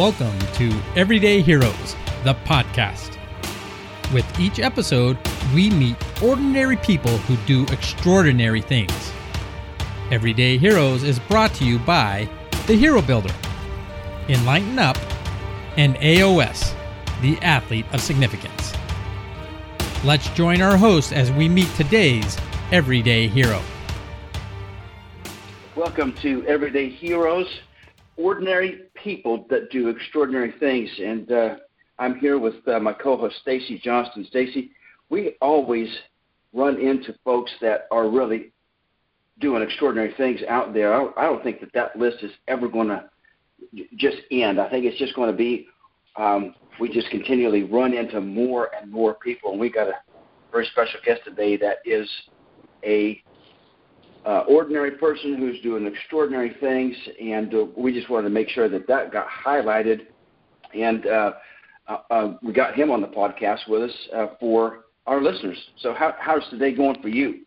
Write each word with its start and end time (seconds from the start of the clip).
Welcome 0.00 0.38
to 0.54 0.72
Everyday 0.96 1.42
Heroes, 1.42 1.94
the 2.24 2.32
podcast. 2.46 3.18
With 4.14 4.40
each 4.40 4.58
episode, 4.58 5.18
we 5.54 5.68
meet 5.68 5.94
ordinary 6.22 6.78
people 6.78 7.18
who 7.18 7.36
do 7.46 7.70
extraordinary 7.70 8.62
things. 8.62 9.12
Everyday 10.10 10.56
Heroes 10.56 11.02
is 11.02 11.18
brought 11.18 11.52
to 11.56 11.66
you 11.66 11.78
by 11.80 12.26
The 12.66 12.76
Hero 12.76 13.02
Builder, 13.02 13.34
Enlighten 14.30 14.78
Up, 14.78 14.96
and 15.76 15.96
AOS, 15.96 16.74
the 17.20 17.36
athlete 17.42 17.84
of 17.92 18.00
significance. 18.00 18.72
Let's 20.02 20.30
join 20.30 20.62
our 20.62 20.78
host 20.78 21.12
as 21.12 21.30
we 21.30 21.46
meet 21.46 21.68
today's 21.74 22.38
everyday 22.72 23.28
hero. 23.28 23.60
Welcome 25.76 26.14
to 26.22 26.42
Everyday 26.46 26.88
Heroes, 26.88 27.60
ordinary 28.16 28.82
people 28.94 29.46
that 29.50 29.70
do 29.70 29.88
extraordinary 29.88 30.54
things. 30.60 30.90
And 31.02 31.30
uh, 31.30 31.56
I'm 31.98 32.18
here 32.18 32.38
with 32.38 32.66
uh, 32.68 32.78
my 32.80 32.92
co-host 32.92 33.36
Stacy 33.42 33.80
Johnston. 33.82 34.26
Stacy, 34.28 34.70
we 35.08 35.36
always 35.40 35.88
run 36.52 36.80
into 36.80 37.14
folks 37.24 37.50
that 37.60 37.86
are 37.90 38.08
really 38.08 38.52
doing 39.40 39.62
extraordinary 39.62 40.12
things 40.16 40.40
out 40.48 40.74
there. 40.74 41.18
I 41.18 41.24
don't 41.24 41.42
think 41.42 41.60
that 41.60 41.72
that 41.72 41.96
list 41.96 42.18
is 42.22 42.32
ever 42.48 42.68
going 42.68 42.88
to 42.88 43.04
just 43.96 44.18
end. 44.30 44.60
I 44.60 44.68
think 44.68 44.84
it's 44.84 44.98
just 44.98 45.14
going 45.14 45.30
to 45.30 45.36
be 45.36 45.68
um, 46.16 46.54
we 46.80 46.92
just 46.92 47.10
continually 47.10 47.62
run 47.62 47.94
into 47.94 48.20
more 48.20 48.70
and 48.80 48.90
more 48.90 49.14
people. 49.14 49.52
And 49.52 49.60
we 49.60 49.70
got 49.70 49.88
a 49.88 49.94
very 50.50 50.66
special 50.66 51.00
guest 51.04 51.20
today 51.24 51.56
that 51.58 51.78
is 51.84 52.08
a 52.84 53.22
uh, 54.26 54.44
ordinary 54.48 54.92
person 54.92 55.36
who's 55.36 55.60
doing 55.62 55.86
extraordinary 55.86 56.54
things, 56.60 56.94
and 57.20 57.54
uh, 57.54 57.66
we 57.76 57.92
just 57.92 58.10
wanted 58.10 58.24
to 58.24 58.34
make 58.34 58.48
sure 58.48 58.68
that 58.68 58.86
that 58.86 59.12
got 59.12 59.26
highlighted. 59.28 60.06
And 60.74 61.06
uh, 61.06 61.32
uh, 61.88 61.98
uh 62.10 62.36
we 62.42 62.52
got 62.52 62.74
him 62.74 62.90
on 62.90 63.00
the 63.00 63.08
podcast 63.08 63.68
with 63.68 63.82
us 63.82 63.96
uh, 64.14 64.26
for 64.38 64.84
our 65.06 65.22
listeners. 65.22 65.58
So, 65.78 65.94
how, 65.94 66.14
how's 66.18 66.48
today 66.50 66.74
going 66.74 67.00
for 67.00 67.08
you? 67.08 67.46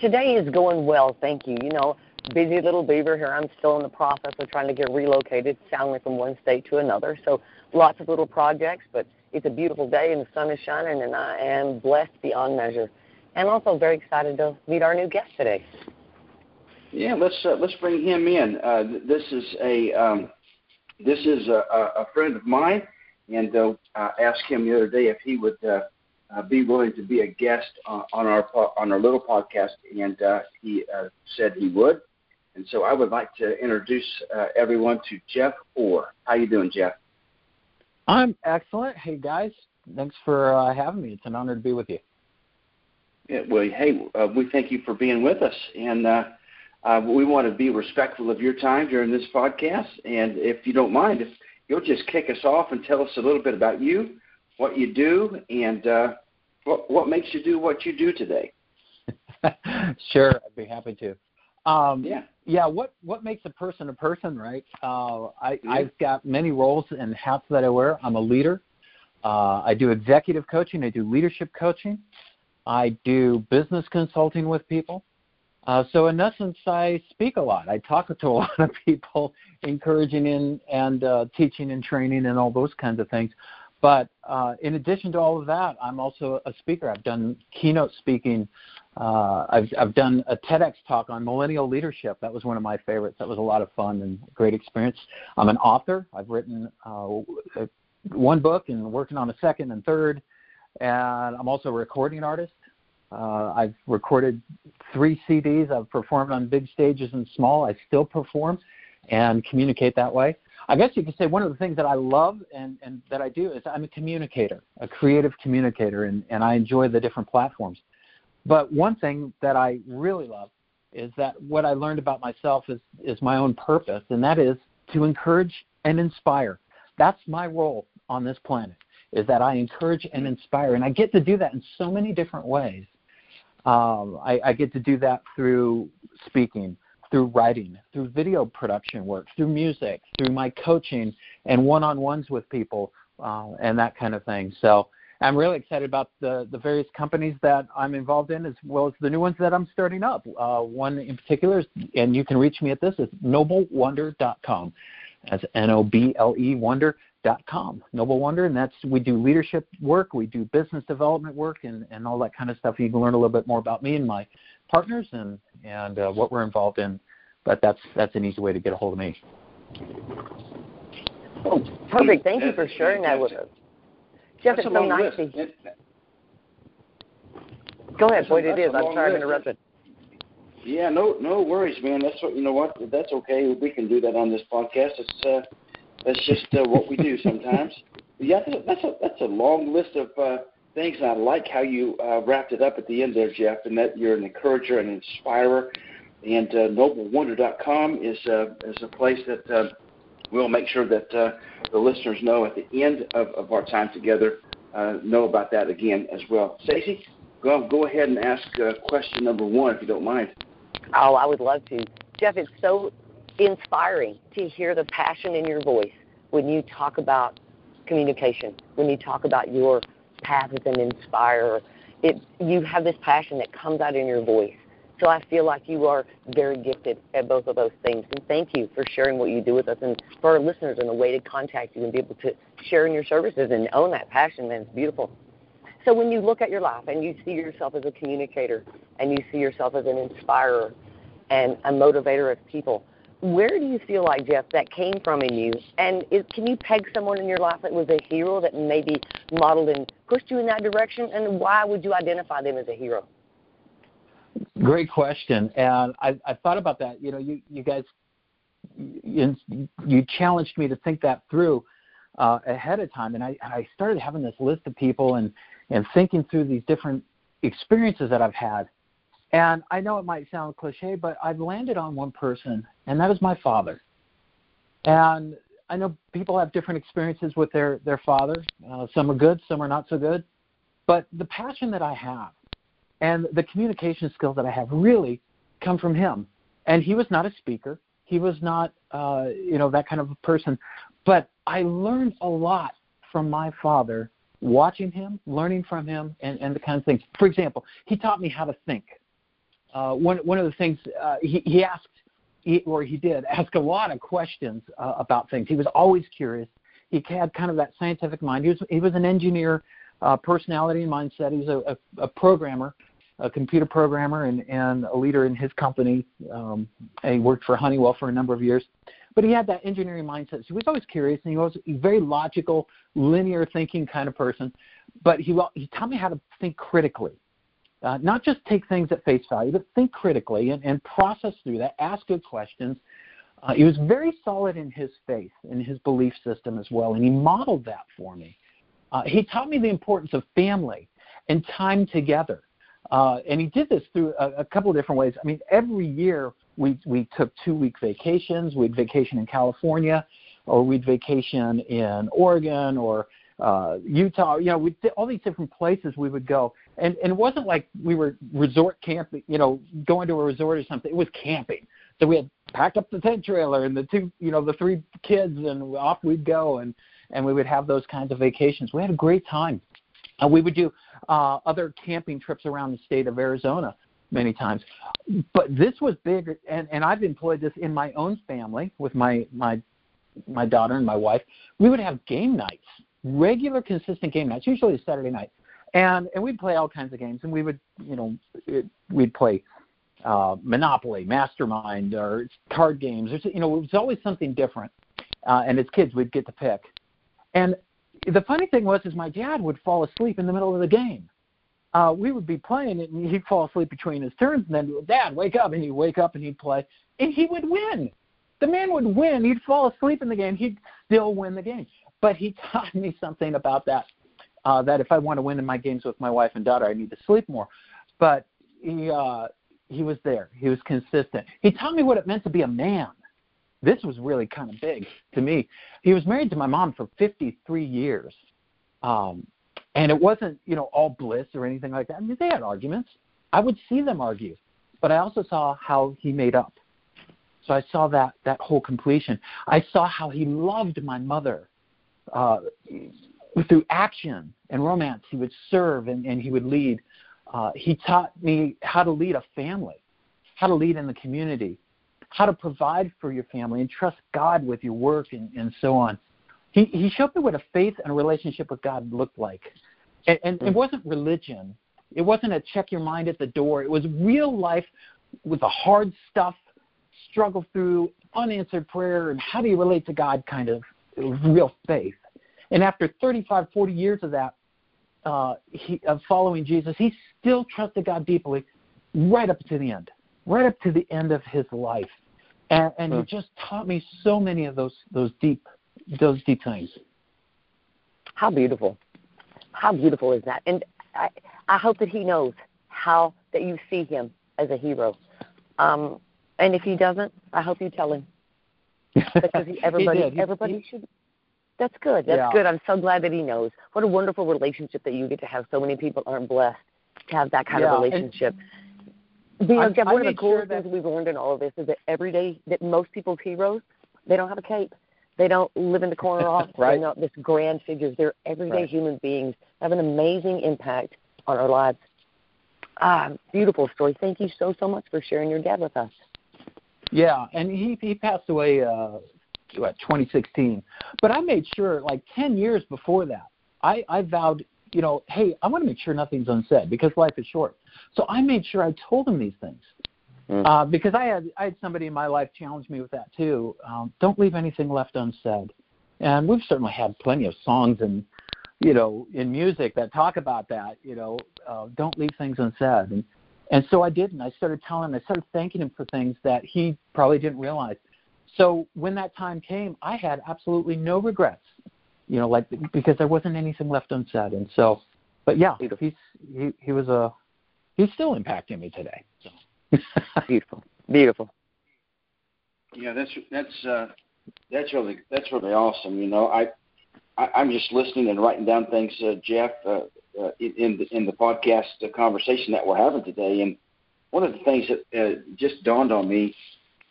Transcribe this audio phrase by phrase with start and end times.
[0.00, 1.56] Today is going well, thank you.
[1.62, 1.96] You know,
[2.32, 3.28] busy little beaver here.
[3.28, 6.78] I'm still in the process of trying to get relocated, soundly from one state to
[6.78, 7.18] another.
[7.24, 7.40] So
[7.72, 11.14] lots of little projects, but it's a beautiful day and the sun is shining, and
[11.14, 12.90] I am blessed beyond measure.
[13.36, 15.64] And also very excited to meet our new guest today.
[16.92, 18.58] Yeah, let's uh, let's bring him in.
[18.62, 20.30] Uh, this is a um,
[21.04, 21.64] this is a,
[21.96, 22.82] a friend of mine,
[23.32, 25.80] and uh, I asked him the other day if he would uh,
[26.34, 30.20] uh, be willing to be a guest on, on our on our little podcast, and
[30.22, 32.00] uh, he uh, said he would.
[32.54, 36.14] And so I would like to introduce uh, everyone to Jeff Orr.
[36.22, 36.92] How you doing, Jeff?
[38.06, 38.96] I'm excellent.
[38.96, 39.50] Hey guys,
[39.96, 41.14] thanks for uh, having me.
[41.14, 41.98] It's an honor to be with you.
[43.28, 46.24] Yeah, well, hey, uh, we thank you for being with us, and uh,
[46.82, 49.88] uh, we want to be respectful of your time during this podcast.
[50.04, 51.28] And if you don't mind, if
[51.68, 54.16] you'll just kick us off and tell us a little bit about you,
[54.58, 56.14] what you do, and uh,
[56.64, 58.52] what what makes you do what you do today.
[60.12, 61.16] sure, I'd be happy to.
[61.70, 62.22] Um, yeah.
[62.44, 62.66] Yeah.
[62.66, 64.64] What what makes a person a person, right?
[64.82, 65.70] Uh, I yeah.
[65.70, 67.98] I've got many roles and hats that I wear.
[68.04, 68.60] I'm a leader.
[69.24, 70.84] Uh, I do executive coaching.
[70.84, 71.98] I do leadership coaching.
[72.66, 75.04] I do business consulting with people.
[75.66, 77.68] Uh, so in essence, I speak a lot.
[77.68, 82.38] I talk to a lot of people, encouraging in and uh, teaching and training and
[82.38, 83.30] all those kinds of things.
[83.80, 86.88] But uh, in addition to all of that, I'm also a speaker.
[86.88, 88.48] I've done keynote speaking.
[88.96, 92.16] Uh, I've, I've done a TEDx talk on millennial leadership.
[92.22, 93.16] That was one of my favorites.
[93.18, 94.96] That was a lot of fun and great experience.
[95.36, 96.06] I'm an author.
[96.14, 97.66] I've written uh,
[98.10, 100.22] one book and working on a second and third.
[100.80, 102.52] And I'm also a recording artist.
[103.12, 104.40] Uh, I've recorded
[104.92, 105.70] three CDs.
[105.70, 107.64] I've performed on big stages and small.
[107.64, 108.58] I still perform
[109.08, 110.36] and communicate that way.
[110.68, 113.20] I guess you could say one of the things that I love and, and that
[113.20, 117.28] I do is I'm a communicator, a creative communicator, and, and I enjoy the different
[117.28, 117.78] platforms.
[118.46, 120.50] But one thing that I really love
[120.92, 124.56] is that what I learned about myself is, is my own purpose, and that is
[124.92, 125.52] to encourage
[125.84, 126.60] and inspire.
[126.96, 128.76] That's my role on this planet,
[129.14, 130.74] is that I encourage and inspire.
[130.74, 132.84] And I get to do that in so many different ways.
[133.64, 135.88] Um, I, I get to do that through
[136.26, 136.76] speaking,
[137.10, 141.14] through writing, through video production work, through music, through my coaching
[141.46, 142.92] and one-on-ones with people,
[143.22, 144.52] uh, and that kind of thing.
[144.60, 144.88] So
[145.20, 148.92] I'm really excited about the, the various companies that I'm involved in, as well as
[149.00, 150.26] the new ones that I'm starting up.
[150.38, 154.72] Uh, one in particular, is, and you can reach me at this, is noblewonder.com.
[155.30, 156.54] That's N-O-B-L-E
[157.24, 157.82] wonder.com.
[157.92, 162.06] Noble Wonder, and that's we do leadership work, we do business development work, and, and
[162.06, 162.78] all that kind of stuff.
[162.78, 164.26] You can learn a little bit more about me and my
[164.68, 167.00] partners and and uh, what we're involved in.
[167.44, 169.16] But that's that's an easy way to get a hold of me.
[171.44, 172.24] Oh, perfect.
[172.24, 173.46] Thank you for sharing that with us.
[174.42, 175.48] Jeff, it's so nice to
[177.98, 178.44] Go ahead, Boyd.
[178.44, 178.72] It is.
[178.74, 179.56] I'm sorry I interrupted.
[180.64, 182.00] Yeah, no, no worries, man.
[182.00, 182.52] That's what you know.
[182.52, 183.54] What that's okay.
[183.60, 184.92] We can do that on this podcast.
[184.98, 185.42] It's uh,
[186.04, 187.72] that's just uh, what we do sometimes.
[188.18, 190.42] yeah, that's a that's a long list of uh,
[190.74, 190.96] things.
[191.00, 193.76] And I like how you uh, wrapped it up at the end there, Jeff, and
[193.78, 195.72] that you're an encourager and inspirer.
[196.26, 199.70] And uh, noblewonder.com is uh, is a place that uh,
[200.30, 201.32] we'll make sure that uh,
[201.70, 204.38] the listeners know at the end of, of our time together.
[204.74, 206.58] Uh, know about that again as well.
[206.64, 207.04] Stacy,
[207.42, 210.30] go go ahead and ask uh, question number one if you don't mind.
[210.94, 211.84] Oh, I would love to,
[212.18, 212.36] Jeff.
[212.36, 212.92] It's so
[213.38, 215.92] inspiring to hear the passion in your voice
[216.30, 217.40] when you talk about
[217.86, 219.80] communication, when you talk about your
[220.22, 221.60] path as an inspirer.
[222.02, 224.54] It, you have this passion that comes out in your voice
[225.00, 228.04] So I feel like you are very gifted at both of those things.
[228.12, 230.88] And thank you for sharing what you do with us and for our listeners and
[230.88, 232.34] a way to contact you and be able to
[232.64, 234.48] share in your services and own that passion.
[234.48, 235.10] That's beautiful.
[235.84, 238.64] So when you look at your life and you see yourself as a communicator
[238.98, 240.72] and you see yourself as an inspirer
[241.30, 242.84] and a motivator of people,
[243.24, 245.52] where do you feel like Jeff that came from in you?
[245.78, 249.00] And is, can you peg someone in your life that was a hero that maybe
[249.32, 251.08] modeled and pushed you in that direction?
[251.10, 253.06] And why would you identify them as a hero?
[254.58, 257.00] Great question, and I, I thought about that.
[257.00, 257.84] You know, you you guys,
[258.76, 259.36] you,
[259.86, 261.64] you challenged me to think that through
[262.18, 265.32] uh, ahead of time, and I I started having this list of people and
[265.70, 267.02] and thinking through these different
[267.42, 268.68] experiences that I've had.
[269.34, 273.10] And I know it might sound cliche, but I've landed on one person, and that
[273.10, 273.82] is my father.
[274.84, 275.36] And
[275.68, 278.44] I know people have different experiences with their their father.
[278.70, 280.22] Uh, some are good, some are not so good.
[280.86, 282.30] But the passion that I have
[283.00, 285.20] and the communication skills that I have really
[285.60, 286.28] come from him.
[286.66, 287.80] And he was not a speaker.
[288.04, 290.56] He was not, uh, you know, that kind of a person.
[291.04, 292.74] But I learned a lot
[293.10, 297.02] from my father, watching him, learning from him, and, and the kind of things.
[297.18, 298.84] For example, he taught me how to think.
[299.74, 301.88] Uh, one one of the things uh, he, he asked,
[302.42, 305.48] he, or he did ask a lot of questions uh, about things.
[305.48, 306.48] He was always curious.
[306.90, 308.44] He had kind of that scientific mind.
[308.44, 309.64] He was he was an engineer
[310.00, 311.36] uh, personality and mindset.
[311.36, 312.74] He's a, a, a programmer,
[313.18, 316.04] a computer programmer, and, and a leader in his company.
[316.32, 316.68] Um,
[317.02, 318.64] and he worked for Honeywell for a number of years.
[319.16, 320.38] But he had that engineering mindset.
[320.38, 324.16] So he was always curious, and he was a very logical, linear thinking kind of
[324.16, 324.52] person.
[325.02, 327.12] But he, he taught me how to think critically.
[327.84, 331.58] Uh, not just take things at face value, but think critically and, and process through
[331.58, 332.76] that, ask good questions.
[333.42, 337.04] Uh, he was very solid in his faith, in his belief system as well, and
[337.04, 338.38] he modeled that for me.
[338.90, 340.88] Uh, he taught me the importance of family
[341.28, 342.42] and time together.
[342.90, 345.14] Uh, and he did this through a, a couple of different ways.
[345.22, 348.54] I mean, every year we, we took two week vacations.
[348.54, 350.06] We'd vacation in California,
[350.46, 353.08] or we'd vacation in Oregon, or
[353.40, 354.36] uh, Utah.
[354.36, 357.68] You know, we all these different places we would go, and and it wasn't like
[357.82, 359.22] we were resort camping.
[359.26, 360.90] You know, going to a resort or something.
[360.90, 361.66] It was camping.
[362.00, 364.82] So we had packed up the tent trailer and the two, you know, the three
[365.02, 366.58] kids, and off we'd go.
[366.58, 366.74] And
[367.10, 368.72] and we would have those kinds of vacations.
[368.72, 369.60] We had a great time.
[370.22, 370.72] Uh, we would do
[371.08, 373.74] uh, other camping trips around the state of Arizona
[374.10, 374.62] many times.
[375.32, 379.26] But this was big, and, and I've employed this in my own family with my
[379.32, 379.60] my
[380.28, 381.22] my daughter and my wife.
[381.58, 382.66] We would have game nights,
[383.04, 385.30] regular, consistent game nights, usually Saturday night,
[385.74, 387.20] and and we'd play all kinds of games.
[387.22, 388.16] And we would, you know,
[388.46, 389.42] it, we'd play
[390.04, 393.10] uh, Monopoly, Mastermind, or card games.
[393.10, 394.72] There's, you know, it was always something different.
[395.26, 396.60] Uh, and as kids, we'd get to pick.
[397.34, 397.56] And
[398.06, 400.66] the funny thing was, is my dad would fall asleep in the middle of the
[400.66, 401.08] game.
[401.72, 405.16] Uh, we would be playing and he'd fall asleep between his turns, and then Dad,
[405.16, 406.64] wake up, and he'd wake up and he'd play,
[407.00, 407.90] and he would win.
[408.40, 409.24] The man would win.
[409.24, 410.36] He'd fall asleep in the game.
[410.36, 411.66] He'd still win the game.
[412.04, 413.86] But he taught me something about that.
[414.44, 416.66] Uh, that if I want to win in my games with my wife and daughter,
[416.66, 417.48] I need to sleep more.
[417.98, 418.26] But
[418.60, 419.28] he uh,
[419.68, 420.28] he was there.
[420.34, 421.26] He was consistent.
[421.40, 422.88] He taught me what it meant to be a man
[423.62, 425.48] this was really kind of big to me.
[425.82, 428.14] He was married to my mom for 53 years.
[428.82, 429.26] Um,
[429.74, 431.96] and it wasn't, you know, all bliss or anything like that.
[431.96, 432.90] I mean, they had arguments.
[433.32, 434.36] I would see them argue,
[434.82, 436.52] but I also saw how he made up.
[437.46, 439.18] So I saw that that whole completion.
[439.48, 441.48] I saw how he loved my mother
[442.12, 442.38] uh,
[443.48, 445.02] through action and romance.
[445.10, 446.80] He would serve and, and he would lead.
[447.32, 449.76] Uh, he taught me how to lead a family,
[450.36, 451.58] how to lead in the community,
[452.10, 455.74] how to provide for your family and trust God with your work and, and so
[455.74, 455.98] on.
[456.52, 459.42] He, he showed me what a faith and a relationship with God looked like.
[460.06, 461.56] And, and it wasn't religion.
[461.94, 463.62] It wasn't a check your mind at the door.
[463.64, 464.66] It was real life
[465.24, 466.34] with the hard stuff,
[467.10, 470.62] struggle through, unanswered prayer, and how do you relate to God kind of
[470.96, 471.94] real faith.
[472.50, 474.34] And after 35, 40 years of that,
[475.04, 478.44] uh, he, of following Jesus, he still trusted God deeply
[478.94, 479.90] right up to the end,
[480.24, 481.88] right up to the end of his life
[482.50, 483.00] and, and hmm.
[483.00, 485.46] he just taught me so many of those those deep
[486.00, 486.70] those deep things.
[488.14, 488.78] How beautiful!
[489.52, 490.42] How beautiful is that?
[490.46, 491.08] And I
[491.48, 492.32] I hope that he knows
[492.68, 494.96] how that you see him as a hero.
[495.58, 496.00] Um,
[496.38, 498.06] and if he doesn't, I hope you tell him
[498.94, 500.86] because he, everybody he everybody he, should.
[501.58, 502.06] That's good.
[502.06, 502.32] That's yeah.
[502.32, 502.46] good.
[502.46, 503.50] I'm so glad that he knows.
[503.72, 505.46] What a wonderful relationship that you get to have.
[505.50, 506.58] So many people aren't blessed
[507.08, 507.74] to have that kind yeah.
[507.74, 508.34] of relationship.
[509.38, 511.34] And, you know, Jeff, I one of the coolest sure things we've learned in all
[511.34, 513.62] of this is that every day that most people's heroes,
[514.06, 514.74] they don't have a cape.
[515.16, 516.52] They don't live in the corner office.
[516.58, 516.72] right.
[516.72, 517.94] They're not this grand figures.
[517.96, 518.68] They're everyday right.
[518.68, 520.94] human beings have an amazing impact
[521.26, 521.78] on our lives.
[522.80, 523.96] Ah, beautiful story.
[524.00, 525.90] Thank you so so much for sharing your dad with us.
[526.90, 528.98] Yeah, and he he passed away uh
[529.56, 530.62] what 2016.
[531.00, 533.26] But I made sure like 10 years before that,
[533.62, 537.14] I I vowed, you know, hey, I want to make sure nothing's unsaid because life
[537.16, 537.56] is short.
[537.96, 539.60] So I made sure I told him these things.
[540.30, 540.46] Mm.
[540.46, 543.56] Uh, because I had I had somebody in my life challenge me with that too.
[543.66, 545.52] Um, don't leave anything left unsaid.
[546.00, 548.04] And we've certainly had plenty of songs and
[548.60, 550.78] you know in music that talk about that.
[550.82, 552.90] You know, uh, don't leave things unsaid.
[552.90, 553.04] And
[553.50, 554.20] and so I didn't.
[554.20, 554.94] I started telling him.
[554.94, 557.76] I started thanking him for things that he probably didn't realize.
[558.36, 561.44] So when that time came, I had absolutely no regrets.
[562.08, 564.32] You know, like because there wasn't anything left unsaid.
[564.32, 564.80] And so,
[565.24, 565.92] but yeah, he's
[566.32, 567.12] he he was a
[567.76, 569.04] he's still impacting me today.
[569.22, 569.30] So.
[570.28, 570.62] Beautiful.
[570.90, 571.30] Beautiful.
[572.74, 573.86] Yeah, that's that's uh,
[574.50, 575.98] that's really that's really awesome.
[575.98, 576.48] You know, I,
[577.16, 579.80] I I'm just listening and writing down things, uh, Jeff, uh,
[580.20, 583.42] uh, in the in the podcast the conversation that we're having today.
[583.42, 583.56] And
[584.10, 586.34] one of the things that uh, just dawned on me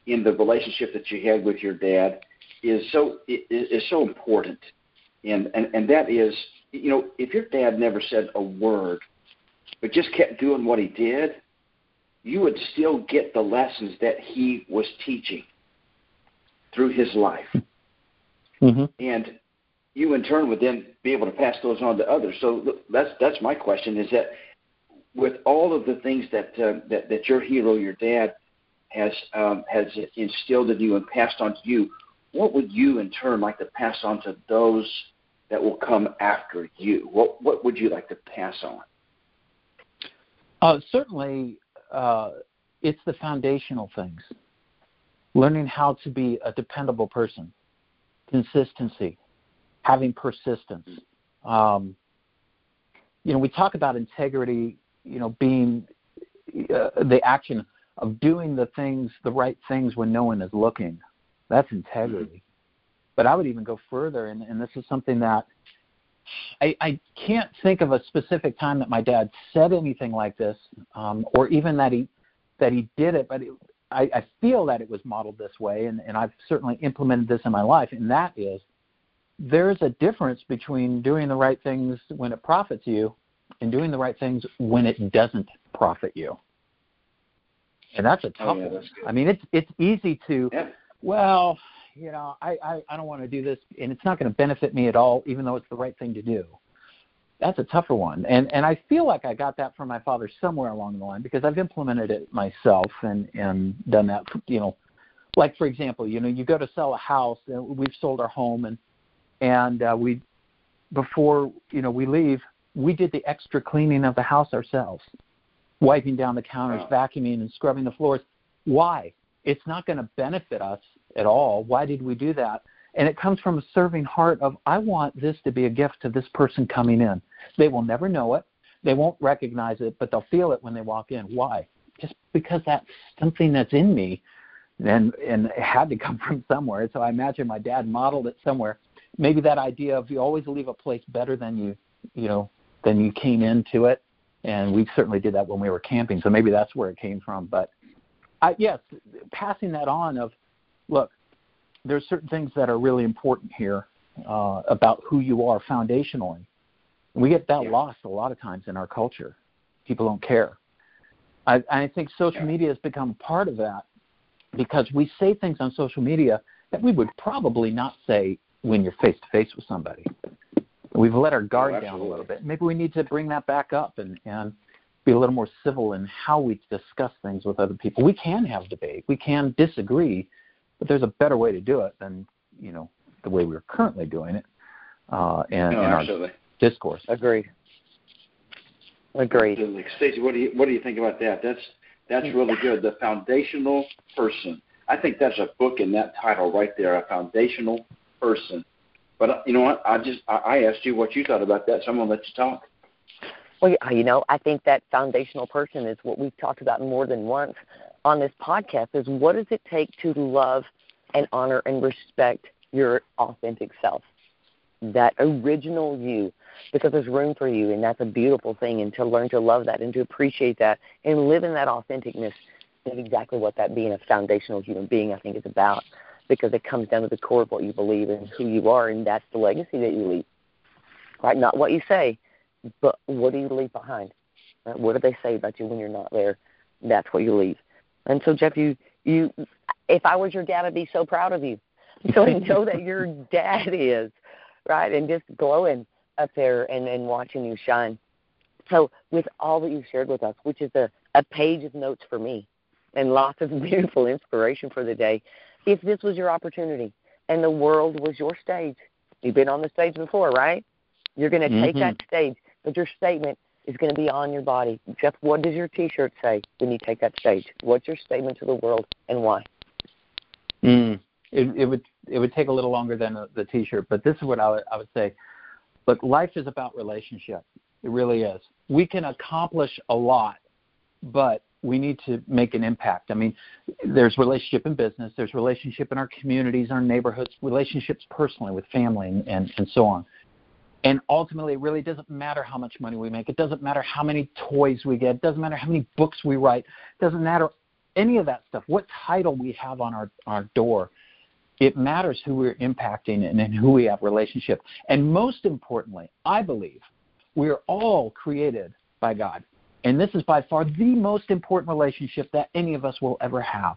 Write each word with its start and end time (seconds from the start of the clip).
in 0.07 0.23
the 0.23 0.33
relationship 0.33 0.93
that 0.93 1.09
you 1.09 1.29
had 1.29 1.43
with 1.43 1.57
your 1.57 1.73
dad 1.73 2.21
is 2.61 2.83
so 2.91 3.19
is 3.27 3.83
so 3.89 4.01
important, 4.01 4.59
and 5.23 5.49
and 5.53 5.73
and 5.73 5.89
that 5.89 6.09
is, 6.09 6.35
you 6.71 6.89
know, 6.89 7.05
if 7.17 7.33
your 7.33 7.45
dad 7.45 7.79
never 7.79 8.01
said 8.01 8.29
a 8.35 8.41
word, 8.41 8.99
but 9.81 9.91
just 9.91 10.09
kept 10.15 10.39
doing 10.39 10.65
what 10.65 10.79
he 10.79 10.87
did, 10.87 11.35
you 12.23 12.39
would 12.41 12.57
still 12.73 12.99
get 12.99 13.33
the 13.33 13.41
lessons 13.41 13.95
that 14.01 14.19
he 14.19 14.65
was 14.69 14.85
teaching 15.05 15.43
through 16.73 16.89
his 16.89 17.13
life. 17.15 17.45
Mm-hmm. 18.61 18.85
And 18.99 19.39
you 19.95 20.13
in 20.15 20.23
turn 20.23 20.49
would 20.49 20.59
then 20.59 20.87
be 21.03 21.13
able 21.13 21.27
to 21.27 21.31
pass 21.31 21.55
those 21.61 21.81
on 21.81 21.97
to 21.97 22.09
others. 22.09 22.35
So 22.41 22.77
that's 22.91 23.11
that's 23.19 23.41
my 23.41 23.53
question 23.53 23.97
is 23.97 24.09
that 24.11 24.31
with 25.15 25.33
all 25.45 25.75
of 25.75 25.85
the 25.85 25.95
things 26.01 26.25
that 26.31 26.53
uh, 26.59 26.79
that, 26.89 27.09
that 27.09 27.27
your 27.27 27.41
hero, 27.41 27.75
your 27.75 27.93
dad, 27.93 28.35
has 28.89 29.11
um, 29.33 29.63
has 29.71 29.87
instilled 30.15 30.71
in 30.71 30.79
you 30.79 30.95
and 30.95 31.05
passed 31.07 31.39
on 31.39 31.53
to 31.53 31.59
you, 31.63 31.91
what 32.31 32.53
would 32.53 32.71
you 32.71 32.99
in 32.99 33.11
turn 33.11 33.39
like 33.39 33.59
to 33.59 33.65
pass 33.65 33.97
on 34.03 34.21
to 34.23 34.35
those 34.49 34.89
that 35.49 35.61
will 35.61 35.75
come 35.75 36.09
after 36.19 36.69
you? 36.77 37.09
What 37.11 37.41
what 37.41 37.63
would 37.63 37.77
you 37.77 37.89
like 37.89 38.07
to 38.09 38.15
pass 38.15 38.55
on? 38.63 38.81
Uh, 40.61 40.79
certainly, 40.91 41.57
uh, 41.91 42.31
it's 42.81 42.99
the 43.05 43.13
foundational 43.13 43.91
things. 43.95 44.21
Learning 45.35 45.65
how 45.67 45.97
to 46.03 46.09
be 46.09 46.39
a 46.45 46.51
dependable 46.51 47.07
person, 47.07 47.51
consistency, 48.29 49.17
having 49.83 50.11
persistence. 50.13 50.89
Um, 51.45 51.95
you 53.23 53.31
know, 53.31 53.39
we 53.39 53.49
talk 53.49 53.75
about 53.75 53.95
integrity, 53.95 54.77
you 55.03 55.19
know, 55.19 55.29
being 55.39 55.87
uh, 56.73 56.89
the 57.03 57.21
action 57.23 57.65
of 57.97 58.19
doing 58.19 58.55
the 58.55 58.65
things, 58.75 59.11
the 59.23 59.31
right 59.31 59.57
things 59.67 59.95
when 59.95 60.11
no 60.11 60.23
one 60.23 60.41
is 60.41 60.49
looking. 60.51 60.99
That's 61.49 61.71
integrity. 61.71 62.43
But 63.15 63.27
I 63.27 63.35
would 63.35 63.45
even 63.45 63.63
go 63.63 63.79
further, 63.89 64.27
and, 64.27 64.41
and 64.41 64.59
this 64.59 64.71
is 64.75 64.83
something 64.89 65.19
that 65.19 65.45
I, 66.61 66.75
I 66.81 66.99
can't 67.15 67.49
think 67.61 67.81
of 67.81 67.91
a 67.91 68.03
specific 68.05 68.57
time 68.57 68.79
that 68.79 68.89
my 68.89 69.01
dad 69.01 69.29
said 69.53 69.73
anything 69.73 70.11
like 70.11 70.37
this, 70.37 70.57
um, 70.95 71.25
or 71.35 71.47
even 71.49 71.77
that 71.77 71.91
he 71.91 72.07
that 72.59 72.71
he 72.71 72.87
did 72.97 73.13
it. 73.13 73.27
But 73.27 73.41
it, 73.41 73.49
I, 73.91 74.09
I 74.13 74.25
feel 74.41 74.65
that 74.65 74.81
it 74.81 74.89
was 74.89 75.01
modeled 75.03 75.37
this 75.37 75.51
way, 75.59 75.85
and, 75.85 76.01
and 76.07 76.17
I've 76.17 76.31
certainly 76.49 76.75
implemented 76.81 77.27
this 77.27 77.41
in 77.45 77.51
my 77.51 77.61
life. 77.61 77.89
And 77.91 78.09
that 78.09 78.33
is, 78.35 78.61
there's 79.39 79.77
a 79.81 79.89
difference 79.89 80.41
between 80.47 81.01
doing 81.01 81.27
the 81.27 81.35
right 81.35 81.61
things 81.63 81.99
when 82.09 82.31
it 82.31 82.41
profits 82.43 82.85
you, 82.85 83.15
and 83.61 83.71
doing 83.71 83.91
the 83.91 83.97
right 83.97 84.17
things 84.19 84.45
when 84.57 84.85
it 84.85 85.11
doesn't 85.11 85.47
profit 85.73 86.11
you. 86.15 86.37
And 87.95 88.05
that's 88.05 88.23
a 88.23 88.27
oh, 88.27 88.31
tough 88.31 88.57
oh, 88.57 88.59
yeah, 88.59 88.67
one. 88.67 88.83
I 89.07 89.11
mean, 89.11 89.27
it's 89.27 89.43
it's 89.51 89.71
easy 89.79 90.19
to, 90.27 90.49
yeah. 90.51 90.69
well, 91.01 91.57
you 91.95 92.11
know, 92.11 92.35
I, 92.41 92.57
I, 92.63 92.81
I 92.89 92.97
don't 92.97 93.05
want 93.05 93.21
to 93.21 93.27
do 93.27 93.43
this 93.43 93.59
and 93.79 93.91
it's 93.91 94.03
not 94.03 94.17
going 94.17 94.29
to 94.29 94.35
benefit 94.35 94.73
me 94.73 94.87
at 94.87 94.95
all, 94.95 95.23
even 95.25 95.45
though 95.45 95.55
it's 95.55 95.69
the 95.69 95.75
right 95.75 95.97
thing 95.97 96.13
to 96.15 96.21
do. 96.21 96.43
That's 97.39 97.59
a 97.59 97.63
tougher 97.63 97.93
one. 97.93 98.25
And, 98.25 98.51
and 98.53 98.65
I 98.65 98.81
feel 98.89 99.05
like 99.05 99.25
I 99.25 99.33
got 99.33 99.57
that 99.57 99.75
from 99.75 99.89
my 99.89 99.99
father 99.99 100.29
somewhere 100.41 100.71
along 100.71 100.97
the 100.97 101.05
line 101.05 101.21
because 101.21 101.43
I've 101.43 101.57
implemented 101.57 102.09
it 102.09 102.33
myself 102.33 102.91
and, 103.01 103.29
and 103.35 103.75
done 103.89 104.07
that, 104.07 104.23
you 104.47 104.59
know, 104.59 104.75
like 105.35 105.55
for 105.57 105.67
example, 105.67 106.07
you 106.07 106.19
know, 106.19 106.27
you 106.27 106.45
go 106.45 106.57
to 106.57 106.69
sell 106.73 106.93
a 106.93 106.97
house 106.97 107.39
and 107.47 107.77
we've 107.77 107.93
sold 107.99 108.21
our 108.21 108.27
home 108.27 108.65
and, 108.65 108.77
and 109.43 109.83
uh, 109.83 109.95
we, 109.99 110.21
before, 110.93 111.51
you 111.69 111.81
know, 111.81 111.91
we 111.91 112.05
leave, 112.05 112.41
we 112.75 112.93
did 112.93 113.11
the 113.11 113.23
extra 113.27 113.59
cleaning 113.59 114.05
of 114.05 114.15
the 114.15 114.21
house 114.21 114.53
ourselves, 114.53 115.03
wiping 115.81 116.15
down 116.15 116.33
the 116.33 116.41
counters, 116.41 116.81
wow. 116.89 117.07
vacuuming 117.07 117.41
and 117.41 117.51
scrubbing 117.51 117.83
the 117.83 117.91
floors. 117.91 118.21
Why? 118.63 119.11
It's 119.43 119.61
not 119.67 119.85
going 119.85 119.97
to 119.97 120.07
benefit 120.15 120.61
us 120.61 120.79
at 121.17 121.25
all. 121.25 121.65
Why 121.65 121.85
did 121.85 122.01
we 122.01 122.15
do 122.15 122.33
that? 122.35 122.63
And 122.93 123.05
it 123.05 123.17
comes 123.17 123.37
from 123.41 123.57
a 123.57 123.63
serving 123.73 124.05
heart 124.05 124.41
of, 124.41 124.55
I 124.65 124.77
want 124.77 125.19
this 125.19 125.35
to 125.43 125.51
be 125.51 125.65
a 125.65 125.69
gift 125.69 125.97
to 126.03 126.09
this 126.09 126.25
person 126.33 126.65
coming 126.65 127.01
in. 127.01 127.21
They 127.57 127.67
will 127.67 127.81
never 127.81 128.07
know 128.07 128.35
it. 128.35 128.45
They 128.81 128.93
won't 128.93 129.17
recognize 129.19 129.81
it, 129.81 129.93
but 129.99 130.09
they'll 130.09 130.25
feel 130.31 130.53
it 130.53 130.63
when 130.63 130.73
they 130.73 130.81
walk 130.81 131.11
in. 131.11 131.25
Why? 131.25 131.67
Just 131.99 132.13
because 132.31 132.61
that's 132.65 132.85
something 133.19 133.51
that's 133.51 133.73
in 133.73 133.93
me 133.93 134.21
and 134.79 135.13
and 135.15 135.47
it 135.47 135.59
had 135.59 135.89
to 135.89 135.95
come 135.95 136.17
from 136.27 136.43
somewhere. 136.47 136.89
So 136.93 137.01
I 137.01 137.09
imagine 137.09 137.47
my 137.47 137.59
dad 137.59 137.87
modeled 137.87 138.27
it 138.27 138.37
somewhere. 138.43 138.79
Maybe 139.17 139.41
that 139.41 139.57
idea 139.57 139.97
of 139.97 140.09
you 140.09 140.19
always 140.19 140.47
leave 140.47 140.67
a 140.67 140.73
place 140.73 141.03
better 141.09 141.35
than 141.35 141.57
you 141.57 141.75
you 142.13 142.27
know 142.27 142.49
than 142.83 143.03
you 143.03 143.11
came 143.11 143.41
into 143.41 143.85
it. 143.85 144.01
And 144.43 144.73
we 144.73 144.85
certainly 144.95 145.19
did 145.19 145.33
that 145.35 145.47
when 145.47 145.59
we 145.59 145.69
were 145.69 145.79
camping. 145.79 146.19
So 146.21 146.29
maybe 146.29 146.51
that's 146.51 146.75
where 146.75 146.89
it 146.89 146.97
came 146.97 147.21
from. 147.21 147.45
But 147.45 147.69
I, 148.41 148.55
yes, 148.57 148.79
passing 149.31 149.71
that 149.71 149.87
on 149.87 150.17
of 150.17 150.33
look, 150.89 151.11
there's 151.85 152.05
certain 152.09 152.27
things 152.27 152.51
that 152.55 152.69
are 152.69 152.77
really 152.77 153.03
important 153.05 153.51
here 153.57 153.87
uh, 154.27 154.61
about 154.67 155.01
who 155.05 155.19
you 155.19 155.47
are 155.47 155.61
foundationally. 155.61 156.45
we 157.13 157.29
get 157.29 157.47
that 157.47 157.63
yeah. 157.63 157.69
lost 157.69 157.99
a 158.03 158.09
lot 158.09 158.31
of 158.31 158.41
times 158.41 158.65
in 158.67 158.75
our 158.75 158.87
culture. 158.87 159.35
People 159.87 160.05
don't 160.05 160.21
care. 160.21 160.57
I, 161.47 161.63
I 161.69 161.87
think 161.87 162.09
social 162.17 162.41
yeah. 162.41 162.47
media 162.47 162.67
has 162.69 162.77
become 162.79 163.15
part 163.15 163.47
of 163.47 163.57
that 163.57 163.83
because 164.55 164.89
we 164.93 165.11
say 165.19 165.33
things 165.33 165.57
on 165.59 165.71
social 165.71 166.01
media 166.01 166.41
that 166.71 166.81
we 166.81 166.91
would 166.91 167.09
probably 167.17 167.69
not 167.69 167.95
say 168.07 168.37
when 168.63 168.83
you're 168.83 168.93
face 169.01 169.15
to 169.21 169.27
face 169.31 169.53
with 169.55 169.65
somebody. 169.67 170.03
We've 170.95 171.13
let 171.13 171.33
our 171.33 171.41
guard 171.41 171.75
oh, 171.75 171.79
down 171.81 171.99
a 171.99 172.03
little 172.03 172.25
bit. 172.25 172.43
Maybe 172.43 172.65
we 172.65 172.73
need 172.73 172.93
to 172.93 173.03
bring 173.03 173.27
that 173.29 173.45
back 173.45 173.73
up 173.73 173.97
and, 173.97 174.19
and 174.25 174.53
be 175.05 175.11
a 175.11 175.19
little 175.19 175.35
more 175.35 175.47
civil 175.63 175.93
in 175.93 176.05
how 176.05 176.39
we 176.39 176.59
discuss 176.69 177.11
things 177.21 177.45
with 177.45 177.59
other 177.59 177.73
people. 177.73 178.03
We 178.03 178.13
can 178.13 178.45
have 178.45 178.69
debate. 178.69 179.03
We 179.07 179.17
can 179.17 179.53
disagree, 179.57 180.27
but 180.79 180.87
there's 180.87 181.03
a 181.03 181.13
better 181.19 181.37
way 181.37 181.51
to 181.51 181.61
do 181.61 181.81
it 181.81 181.93
than 181.99 182.25
you 182.59 182.71
know 182.71 182.89
the 183.23 183.29
way 183.29 183.45
we're 183.45 183.63
currently 183.67 184.05
doing 184.05 184.35
it 184.35 184.45
uh, 185.09 185.43
and, 185.51 185.73
no, 185.73 185.83
in 185.83 185.89
absolutely. 185.91 186.27
our 186.27 186.33
discourse. 186.59 187.01
Agreed. 187.07 187.49
Agreed. 189.15 189.59
Stacey, 189.97 190.21
what 190.21 190.33
do 190.33 190.39
you 190.39 190.51
what 190.55 190.65
do 190.65 190.71
you 190.71 190.81
think 190.81 190.97
about 190.97 191.19
that? 191.19 191.41
That's 191.43 191.59
that's 192.09 192.25
really 192.33 192.55
good. 192.61 192.81
The 192.81 192.95
foundational 192.99 193.85
person. 194.15 194.61
I 194.87 194.97
think 194.97 195.17
that's 195.17 195.39
a 195.39 195.47
book 195.59 195.79
in 195.79 195.91
that 195.93 196.13
title 196.21 196.51
right 196.51 196.71
there. 196.77 196.95
A 196.95 197.07
foundational 197.07 197.85
person. 198.23 198.63
But 199.19 199.29
uh, 199.29 199.41
you 199.45 199.53
know 199.53 199.61
what? 199.61 199.81
I 199.85 199.97
just 199.97 200.21
I, 200.27 200.63
asked 200.63 200.85
you 200.85 200.95
what 200.95 201.15
you 201.15 201.23
thought 201.23 201.41
about 201.41 201.67
that, 201.67 201.81
so 201.83 201.91
I'm 201.91 201.97
gonna 201.97 202.09
let 202.09 202.27
you 202.27 202.33
talk. 202.35 202.63
Well, 203.61 203.75
you 203.91 204.03
know, 204.03 204.23
I 204.27 204.37
think 204.37 204.63
that 204.65 204.83
foundational 204.91 205.47
person 205.47 205.85
is 205.85 205.97
what 206.03 206.19
we've 206.19 206.35
talked 206.37 206.61
about 206.61 206.81
more 206.81 207.05
than 207.05 207.23
once 207.23 207.53
on 208.03 208.19
this 208.19 208.31
podcast 208.41 208.89
is 208.93 209.07
what 209.07 209.35
does 209.35 209.45
it 209.51 209.61
take 209.69 209.89
to 210.01 210.13
love 210.13 210.63
and 211.13 211.27
honor 211.31 211.61
and 211.65 211.81
respect 211.81 212.47
your 212.73 213.03
authentic 213.19 213.71
self, 213.81 214.01
that 214.81 215.13
original 215.19 215.97
you, 215.97 216.33
because 216.73 216.91
there's 216.91 217.07
room 217.07 217.35
for 217.35 217.47
you, 217.47 217.71
and 217.71 217.81
that's 217.81 218.01
a 218.01 218.05
beautiful 218.05 218.53
thing. 218.55 218.81
And 218.81 218.93
to 218.95 219.05
learn 219.05 219.29
to 219.29 219.39
love 219.39 219.65
that 219.67 219.79
and 219.79 219.93
to 219.93 220.01
appreciate 220.01 220.59
that 220.59 220.79
and 221.05 221.29
live 221.29 221.43
in 221.43 221.53
that 221.53 221.67
authenticness 221.67 222.33
is 222.85 222.99
exactly 222.99 223.39
what 223.39 223.55
that 223.55 223.73
being 223.73 223.93
a 223.93 223.99
foundational 223.99 224.59
human 224.59 224.87
being, 224.87 225.13
I 225.13 225.19
think, 225.19 225.37
is 225.37 225.45
about. 225.45 225.83
Because 226.33 226.53
it 226.53 226.63
comes 226.63 226.87
down 226.89 227.01
to 227.03 227.07
the 227.07 227.17
core 227.17 227.43
of 227.43 227.51
what 227.51 227.63
you 227.63 227.73
believe 227.73 228.09
and 228.09 228.27
who 228.29 228.47
you 228.47 228.69
are, 228.69 228.89
and 228.89 229.05
that's 229.05 229.25
the 229.31 229.37
legacy 229.37 229.79
that 229.79 229.93
you 229.93 230.07
leave. 230.07 230.25
Right? 231.21 231.37
Not 231.37 231.57
what 231.57 231.71
you 231.71 231.81
say, 231.87 232.17
but 232.81 232.99
what 233.05 233.33
do 233.33 233.39
you 233.39 233.47
leave 233.47 233.71
behind? 233.71 234.11
Right? 234.65 234.79
What 234.79 234.93
do 234.93 234.99
they 234.99 235.17
say 235.23 235.35
about 235.35 235.59
you 235.59 235.67
when 235.67 235.79
you're 235.79 235.89
not 235.89 236.09
there? 236.11 236.37
That's 236.81 237.07
what 237.11 237.23
you 237.23 237.35
leave. 237.35 237.57
And 238.05 238.21
so, 238.25 238.33
Jeff, 238.33 238.57
you 238.57 238.75
you, 239.05 239.33
if 239.89 240.05
I 240.05 240.15
was 240.15 240.33
your 240.33 240.43
dad, 240.43 240.65
I'd 240.65 240.73
be 240.73 240.89
so 240.91 241.05
proud 241.05 241.33
of 241.33 241.43
you. 241.43 241.59
So 242.13 242.23
I 242.23 242.33
know 242.39 242.65
that 242.65 242.81
your 242.81 243.05
dad 243.31 243.69
is, 243.71 244.11
right, 244.67 244.91
and 244.91 245.07
just 245.07 245.23
glowing 245.37 245.85
up 246.17 246.29
there 246.35 246.69
and 246.69 246.87
and 246.87 247.05
watching 247.05 247.45
you 247.45 247.55
shine. 247.65 247.97
So 248.69 248.91
with 249.11 249.25
all 249.39 249.59
that 249.61 249.71
you've 249.71 249.85
shared 249.91 250.07
with 250.07 250.23
us, 250.23 250.35
which 250.43 250.61
is 250.61 250.71
a 250.75 250.89
a 251.15 251.23
page 251.23 251.63
of 251.63 251.73
notes 251.75 252.03
for 252.09 252.19
me, 252.19 252.47
and 252.93 253.13
lots 253.13 253.41
of 253.41 253.49
beautiful 253.61 254.07
inspiration 254.07 254.69
for 254.69 254.83
the 254.83 254.95
day, 254.95 255.21
if 255.65 255.81
this 255.81 256.01
was 256.03 256.17
your 256.17 256.29
opportunity 256.29 256.91
and 257.29 257.43
the 257.43 257.49
world 257.49 257.99
was 257.99 258.19
your 258.19 258.35
stage, 258.41 258.75
you've 259.21 259.35
been 259.35 259.49
on 259.49 259.61
the 259.61 259.69
stage 259.69 259.95
before, 259.95 260.31
right? 260.31 260.63
You're 261.15 261.29
going 261.29 261.41
to 261.41 261.49
mm-hmm. 261.49 261.63
take 261.63 261.75
that 261.75 261.97
stage, 262.07 262.35
but 262.63 262.75
your 262.75 262.87
statement 262.97 263.37
is 263.65 263.77
going 263.77 263.93
to 263.93 263.99
be 263.99 264.09
on 264.09 264.33
your 264.33 264.41
body. 264.41 264.79
Jeff, 264.99 265.15
what 265.21 265.41
does 265.41 265.55
your 265.55 265.67
T-shirt 265.69 266.13
say 266.21 266.41
when 266.57 266.71
you 266.71 266.77
take 266.83 266.99
that 267.01 267.17
stage? 267.17 267.45
What's 267.61 267.87
your 267.87 267.97
statement 267.97 268.37
to 268.39 268.45
the 268.45 268.55
world 268.55 268.85
and 269.07 269.21
why? 269.21 269.43
Mm, 270.63 270.99
it, 271.31 271.55
it 271.55 271.65
would 271.65 271.81
it 272.09 272.19
would 272.19 272.33
take 272.33 272.49
a 272.49 272.51
little 272.51 272.71
longer 272.71 272.97
than 272.97 273.17
the 273.33 273.45
T-shirt, 273.45 273.87
but 273.89 274.03
this 274.03 274.15
is 274.17 274.23
what 274.23 274.39
I 274.39 274.49
would, 274.49 274.63
I 274.71 274.77
would 274.77 274.89
say. 274.93 275.13
Look, 275.87 276.03
life 276.03 276.31
is 276.35 276.47
about 276.47 276.75
relationship. 276.75 277.43
It 277.83 277.89
really 277.89 278.23
is. 278.23 278.41
We 278.67 278.85
can 278.85 279.05
accomplish 279.05 279.79
a 279.89 279.95
lot, 279.95 280.37
but 281.01 281.43
we 281.63 281.79
need 281.79 281.99
to 282.05 282.21
make 282.27 282.53
an 282.53 282.63
impact. 282.63 283.09
I 283.09 283.15
mean, 283.15 283.33
there's 283.85 284.17
relationship 284.17 284.65
in 284.65 284.75
business, 284.75 285.11
there's 285.17 285.33
relationship 285.33 285.91
in 285.91 285.97
our 285.97 286.09
communities, 286.19 286.69
our 286.69 286.81
neighborhoods, 286.81 287.31
relationships 287.41 288.05
personally 288.11 288.51
with 288.51 288.65
family, 288.67 289.07
and, 289.07 289.27
and, 289.27 289.51
and 289.57 289.67
so 289.73 289.85
on. 289.85 290.05
And 290.83 290.99
ultimately, 291.09 291.53
it 291.53 291.61
really 291.61 291.81
doesn't 291.81 292.09
matter 292.09 292.43
how 292.43 292.57
much 292.57 292.75
money 292.81 292.97
we 292.97 293.09
make. 293.09 293.29
It 293.29 293.37
doesn't 293.37 293.63
matter 293.63 293.81
how 293.81 294.03
many 294.03 294.29
toys 294.49 294.81
we 294.85 294.97
get. 294.97 295.15
It 295.15 295.21
doesn't 295.21 295.39
matter 295.39 295.55
how 295.55 295.67
many 295.67 295.87
books 295.95 296.25
we 296.25 296.35
write. 296.35 296.65
It 296.99 297.03
doesn't 297.03 297.23
matter 297.23 297.49
any 297.95 298.17
of 298.17 298.25
that 298.25 298.43
stuff. 298.49 298.63
What 298.67 298.85
title 299.07 299.35
we 299.35 299.53
have 299.53 299.79
on 299.79 299.93
our, 299.93 300.11
our 300.27 300.49
door. 300.55 300.89
It 301.59 301.77
matters 301.77 302.19
who 302.25 302.35
we're 302.35 302.55
impacting 302.55 303.29
and, 303.29 303.39
and 303.39 303.53
who 303.53 303.71
we 303.71 303.85
have 303.85 303.99
relationship. 304.01 304.61
And 304.89 305.13
most 305.13 305.45
importantly, 305.45 306.09
I 306.25 306.41
believe 306.41 306.81
we 307.35 307.49
are 307.49 307.61
all 307.67 308.09
created 308.11 308.73
by 308.99 309.13
God. 309.13 309.43
And 309.83 309.99
this 309.99 310.09
is 310.13 310.23
by 310.23 310.41
far 310.43 310.63
the 310.65 310.95
most 310.95 311.29
important 311.29 311.69
relationship 311.69 312.31
that 312.31 312.49
any 312.55 312.73
of 312.73 312.85
us 312.85 313.01
will 313.01 313.17
ever 313.21 313.41
have, 313.41 313.75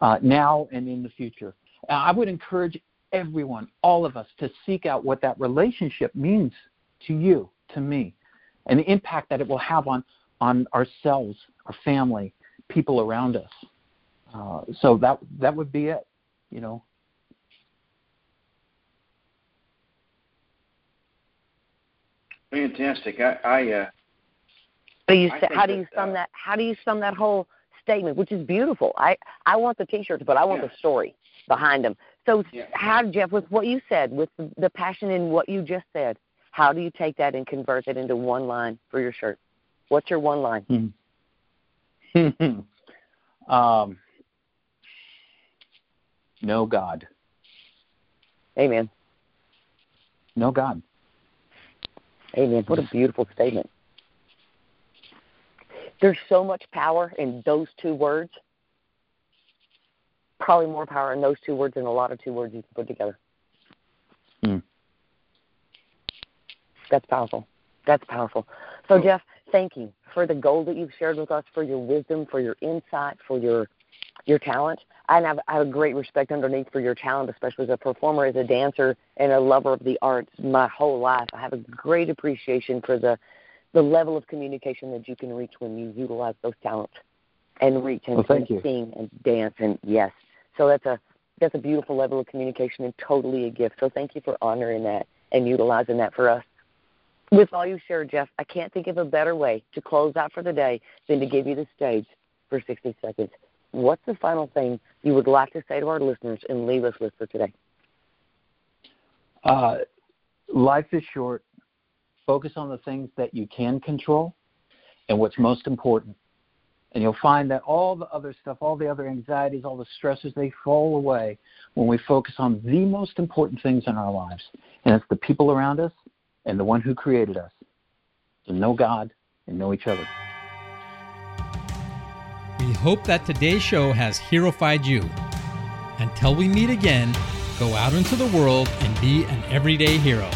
uh, 0.00 0.18
now 0.22 0.68
and 0.72 0.88
in 0.88 1.02
the 1.02 1.08
future. 1.10 1.54
I 1.88 2.12
would 2.12 2.28
encourage 2.28 2.78
everyone, 3.12 3.68
all 3.82 4.06
of 4.06 4.16
us, 4.16 4.26
to 4.38 4.50
seek 4.66 4.86
out 4.86 5.04
what 5.04 5.20
that 5.22 5.38
relationship 5.40 6.14
means 6.14 6.52
to 7.06 7.14
you, 7.14 7.50
to 7.74 7.80
me, 7.80 8.14
and 8.66 8.78
the 8.78 8.90
impact 8.90 9.30
that 9.30 9.40
it 9.40 9.48
will 9.48 9.58
have 9.58 9.88
on, 9.88 10.04
on 10.40 10.66
ourselves, 10.74 11.36
our 11.66 11.74
family, 11.84 12.32
people 12.68 13.00
around 13.00 13.36
us. 13.36 13.50
Uh, 14.32 14.60
so 14.80 14.96
that 14.98 15.18
that 15.40 15.54
would 15.54 15.72
be 15.72 15.86
it, 15.86 16.06
you 16.50 16.60
know. 16.60 16.84
Fantastic. 22.52 23.20
I, 23.20 23.38
I 23.44 23.72
uh, 23.72 23.86
how 25.10 25.14
do 25.14 25.20
you 25.20 25.30
how 25.50 25.66
do 25.66 25.74
you 25.74 25.82
that, 25.82 25.94
sum 25.94 26.10
uh, 26.10 26.12
that 26.12 26.30
how 26.32 26.56
do 26.56 26.62
you 26.62 26.76
sum 26.84 27.00
that 27.00 27.14
whole 27.14 27.46
statement, 27.82 28.16
which 28.16 28.32
is 28.32 28.46
beautiful. 28.46 28.92
I 28.96 29.16
I 29.46 29.56
want 29.56 29.78
the 29.78 29.86
T-shirts, 29.86 30.22
but 30.26 30.36
I 30.36 30.44
want 30.44 30.62
yeah. 30.62 30.68
the 30.68 30.76
story 30.76 31.14
behind 31.48 31.84
them. 31.84 31.96
So, 32.26 32.44
yeah. 32.52 32.66
how, 32.72 33.02
Jeff, 33.10 33.32
with 33.32 33.50
what 33.50 33.66
you 33.66 33.80
said, 33.88 34.12
with 34.12 34.28
the 34.56 34.70
passion 34.70 35.10
in 35.10 35.30
what 35.30 35.48
you 35.48 35.62
just 35.62 35.86
said, 35.92 36.18
how 36.52 36.72
do 36.72 36.80
you 36.80 36.90
take 36.96 37.16
that 37.16 37.34
and 37.34 37.46
convert 37.46 37.88
it 37.88 37.96
into 37.96 38.14
one 38.14 38.46
line 38.46 38.78
for 38.90 39.00
your 39.00 39.12
shirt? 39.12 39.38
What's 39.88 40.10
your 40.10 40.18
one 40.18 40.42
line? 40.42 40.92
Hmm. 42.14 42.28
um, 43.52 43.96
know 46.42 46.66
God. 46.66 47.06
Amen. 48.58 48.88
Know 50.36 50.50
God. 50.50 50.82
Amen. 52.36 52.64
What 52.66 52.78
a 52.78 52.88
beautiful 52.92 53.26
statement. 53.34 53.68
There's 56.00 56.18
so 56.28 56.42
much 56.42 56.64
power 56.72 57.12
in 57.18 57.42
those 57.44 57.68
two 57.80 57.94
words 57.94 58.30
probably 60.40 60.66
more 60.66 60.86
power 60.86 61.12
in 61.12 61.20
those 61.20 61.36
two 61.44 61.54
words 61.54 61.74
than 61.74 61.86
a 61.86 61.92
lot 61.92 62.10
of 62.10 62.20
two 62.22 62.32
words 62.32 62.52
you 62.52 62.62
can 62.62 62.70
put 62.74 62.88
together. 62.88 63.18
Mm. 64.44 64.62
That's 66.90 67.06
powerful. 67.06 67.46
That's 67.86 68.04
powerful. 68.06 68.46
So, 68.88 69.00
Jeff, 69.00 69.20
thank 69.52 69.76
you 69.76 69.92
for 70.12 70.26
the 70.26 70.34
goal 70.34 70.64
that 70.64 70.76
you've 70.76 70.90
shared 70.98 71.18
with 71.18 71.30
us, 71.30 71.44
for 71.54 71.62
your 71.62 71.78
wisdom, 71.78 72.26
for 72.28 72.40
your 72.40 72.56
insight, 72.60 73.18
for 73.28 73.38
your 73.38 73.68
your 74.26 74.38
talent. 74.38 74.80
I 75.08 75.20
have, 75.20 75.38
I 75.48 75.54
have 75.54 75.66
a 75.66 75.70
great 75.70 75.94
respect 75.94 76.30
underneath 76.30 76.70
for 76.70 76.80
your 76.80 76.94
talent, 76.94 77.30
especially 77.30 77.64
as 77.64 77.70
a 77.70 77.76
performer, 77.76 78.26
as 78.26 78.36
a 78.36 78.44
dancer, 78.44 78.96
and 79.16 79.32
a 79.32 79.40
lover 79.40 79.72
of 79.72 79.82
the 79.82 79.98
arts. 80.02 80.30
My 80.38 80.68
whole 80.68 81.00
life, 81.00 81.28
I 81.32 81.40
have 81.40 81.54
a 81.54 81.56
great 81.56 82.10
appreciation 82.10 82.82
for 82.84 82.98
the 82.98 83.18
the 83.72 83.82
level 83.82 84.16
of 84.16 84.26
communication 84.26 84.90
that 84.92 85.08
you 85.08 85.16
can 85.16 85.32
reach 85.32 85.52
when 85.58 85.78
you 85.78 85.92
utilize 85.96 86.34
those 86.42 86.54
talents 86.62 86.94
and 87.60 87.84
reach 87.84 88.04
and, 88.06 88.16
well, 88.28 88.38
and 88.38 88.48
sing 88.62 88.92
and 88.96 89.10
dance. 89.22 89.54
And 89.58 89.78
yes, 89.84 90.12
so 90.56 90.68
that's 90.68 90.86
a 90.86 90.98
that's 91.40 91.54
a 91.54 91.58
beautiful 91.58 91.96
level 91.96 92.20
of 92.20 92.26
communication 92.26 92.84
and 92.84 92.94
totally 92.98 93.46
a 93.46 93.50
gift. 93.50 93.76
So 93.80 93.88
thank 93.88 94.14
you 94.14 94.20
for 94.24 94.36
honoring 94.42 94.84
that 94.84 95.06
and 95.32 95.48
utilizing 95.48 95.96
that 95.98 96.14
for 96.14 96.28
us. 96.28 96.44
With 97.32 97.52
all 97.52 97.64
you 97.64 97.78
shared, 97.86 98.10
Jeff, 98.10 98.28
I 98.38 98.44
can't 98.44 98.72
think 98.72 98.88
of 98.88 98.98
a 98.98 99.04
better 99.04 99.34
way 99.36 99.62
to 99.74 99.80
close 99.80 100.16
out 100.16 100.32
for 100.32 100.42
the 100.42 100.52
day 100.52 100.80
than 101.08 101.20
to 101.20 101.26
give 101.26 101.46
you 101.46 101.54
the 101.54 101.66
stage 101.76 102.06
for 102.48 102.60
60 102.66 102.94
seconds. 103.00 103.30
What's 103.70 104.04
the 104.04 104.16
final 104.16 104.48
thing 104.52 104.80
you 105.02 105.14
would 105.14 105.28
like 105.28 105.52
to 105.52 105.62
say 105.68 105.80
to 105.80 105.88
our 105.88 106.00
listeners 106.00 106.40
and 106.48 106.66
leave 106.66 106.84
us 106.84 106.94
with 107.00 107.14
for 107.16 107.26
today? 107.26 107.52
Uh, 109.44 109.78
life 110.52 110.86
is 110.92 111.04
short. 111.14 111.44
Focus 112.30 112.52
on 112.54 112.68
the 112.68 112.78
things 112.78 113.10
that 113.16 113.34
you 113.34 113.48
can 113.48 113.80
control 113.80 114.36
and 115.08 115.18
what's 115.18 115.36
most 115.36 115.66
important. 115.66 116.16
And 116.92 117.02
you'll 117.02 117.16
find 117.20 117.50
that 117.50 117.60
all 117.62 117.96
the 117.96 118.06
other 118.06 118.32
stuff, 118.40 118.58
all 118.60 118.76
the 118.76 118.86
other 118.86 119.08
anxieties, 119.08 119.64
all 119.64 119.76
the 119.76 119.86
stresses, 119.96 120.32
they 120.36 120.52
fall 120.62 120.96
away 120.96 121.38
when 121.74 121.88
we 121.88 121.98
focus 121.98 122.34
on 122.38 122.62
the 122.64 122.84
most 122.84 123.18
important 123.18 123.60
things 123.64 123.82
in 123.88 123.96
our 123.96 124.12
lives. 124.12 124.44
And 124.84 124.94
it's 124.94 125.04
the 125.10 125.16
people 125.16 125.50
around 125.50 125.80
us 125.80 125.90
and 126.44 126.56
the 126.56 126.62
one 126.62 126.80
who 126.80 126.94
created 126.94 127.36
us. 127.36 127.50
To 128.46 128.52
know 128.52 128.74
God 128.74 129.12
and 129.48 129.58
know 129.58 129.74
each 129.74 129.88
other. 129.88 130.06
We 132.60 132.72
hope 132.74 133.02
that 133.06 133.26
today's 133.26 133.62
show 133.62 133.90
has 133.90 134.20
heroified 134.20 134.84
you. 134.84 135.02
Until 135.98 136.36
we 136.36 136.46
meet 136.46 136.70
again, 136.70 137.12
go 137.58 137.74
out 137.74 137.92
into 137.92 138.14
the 138.14 138.28
world 138.38 138.68
and 138.82 139.00
be 139.00 139.24
an 139.24 139.42
everyday 139.46 139.98
hero. 139.98 140.30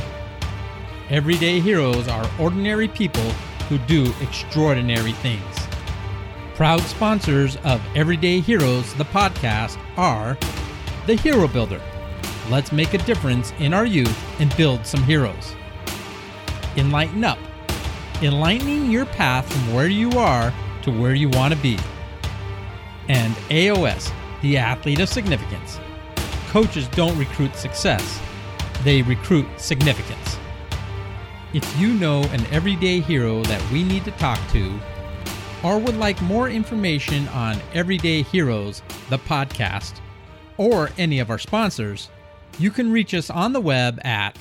Everyday 1.10 1.60
heroes 1.60 2.08
are 2.08 2.30
ordinary 2.40 2.88
people 2.88 3.30
who 3.68 3.76
do 3.76 4.10
extraordinary 4.22 5.12
things. 5.12 5.42
Proud 6.54 6.80
sponsors 6.80 7.56
of 7.56 7.82
Everyday 7.94 8.40
Heroes, 8.40 8.94
the 8.94 9.04
podcast, 9.04 9.78
are 9.98 10.38
The 11.06 11.16
Hero 11.16 11.46
Builder. 11.46 11.82
Let's 12.48 12.72
make 12.72 12.94
a 12.94 12.98
difference 12.98 13.52
in 13.58 13.74
our 13.74 13.84
youth 13.84 14.18
and 14.40 14.56
build 14.56 14.86
some 14.86 15.02
heroes. 15.02 15.54
Enlighten 16.78 17.22
Up. 17.22 17.38
Enlightening 18.22 18.90
your 18.90 19.04
path 19.04 19.52
from 19.52 19.74
where 19.74 19.88
you 19.88 20.10
are 20.12 20.54
to 20.84 20.90
where 20.90 21.14
you 21.14 21.28
want 21.28 21.52
to 21.52 21.60
be. 21.60 21.78
And 23.08 23.34
AOS, 23.50 24.10
the 24.40 24.56
athlete 24.56 25.00
of 25.00 25.10
significance. 25.10 25.78
Coaches 26.48 26.88
don't 26.88 27.18
recruit 27.18 27.56
success, 27.56 28.20
they 28.84 29.02
recruit 29.02 29.46
significance. 29.58 30.38
If 31.54 31.78
you 31.78 31.94
know 31.94 32.24
an 32.24 32.44
everyday 32.46 32.98
hero 32.98 33.44
that 33.44 33.62
we 33.70 33.84
need 33.84 34.04
to 34.06 34.10
talk 34.12 34.40
to, 34.50 34.80
or 35.62 35.78
would 35.78 35.96
like 35.96 36.20
more 36.22 36.48
information 36.48 37.28
on 37.28 37.60
Everyday 37.72 38.22
Heroes, 38.22 38.82
the 39.08 39.18
podcast, 39.18 40.00
or 40.58 40.90
any 40.98 41.20
of 41.20 41.30
our 41.30 41.38
sponsors, 41.38 42.10
you 42.58 42.72
can 42.72 42.90
reach 42.90 43.14
us 43.14 43.30
on 43.30 43.52
the 43.52 43.60
web 43.60 44.04
at 44.04 44.36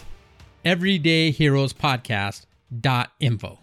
everydayheroespodcast.info. 0.65 3.62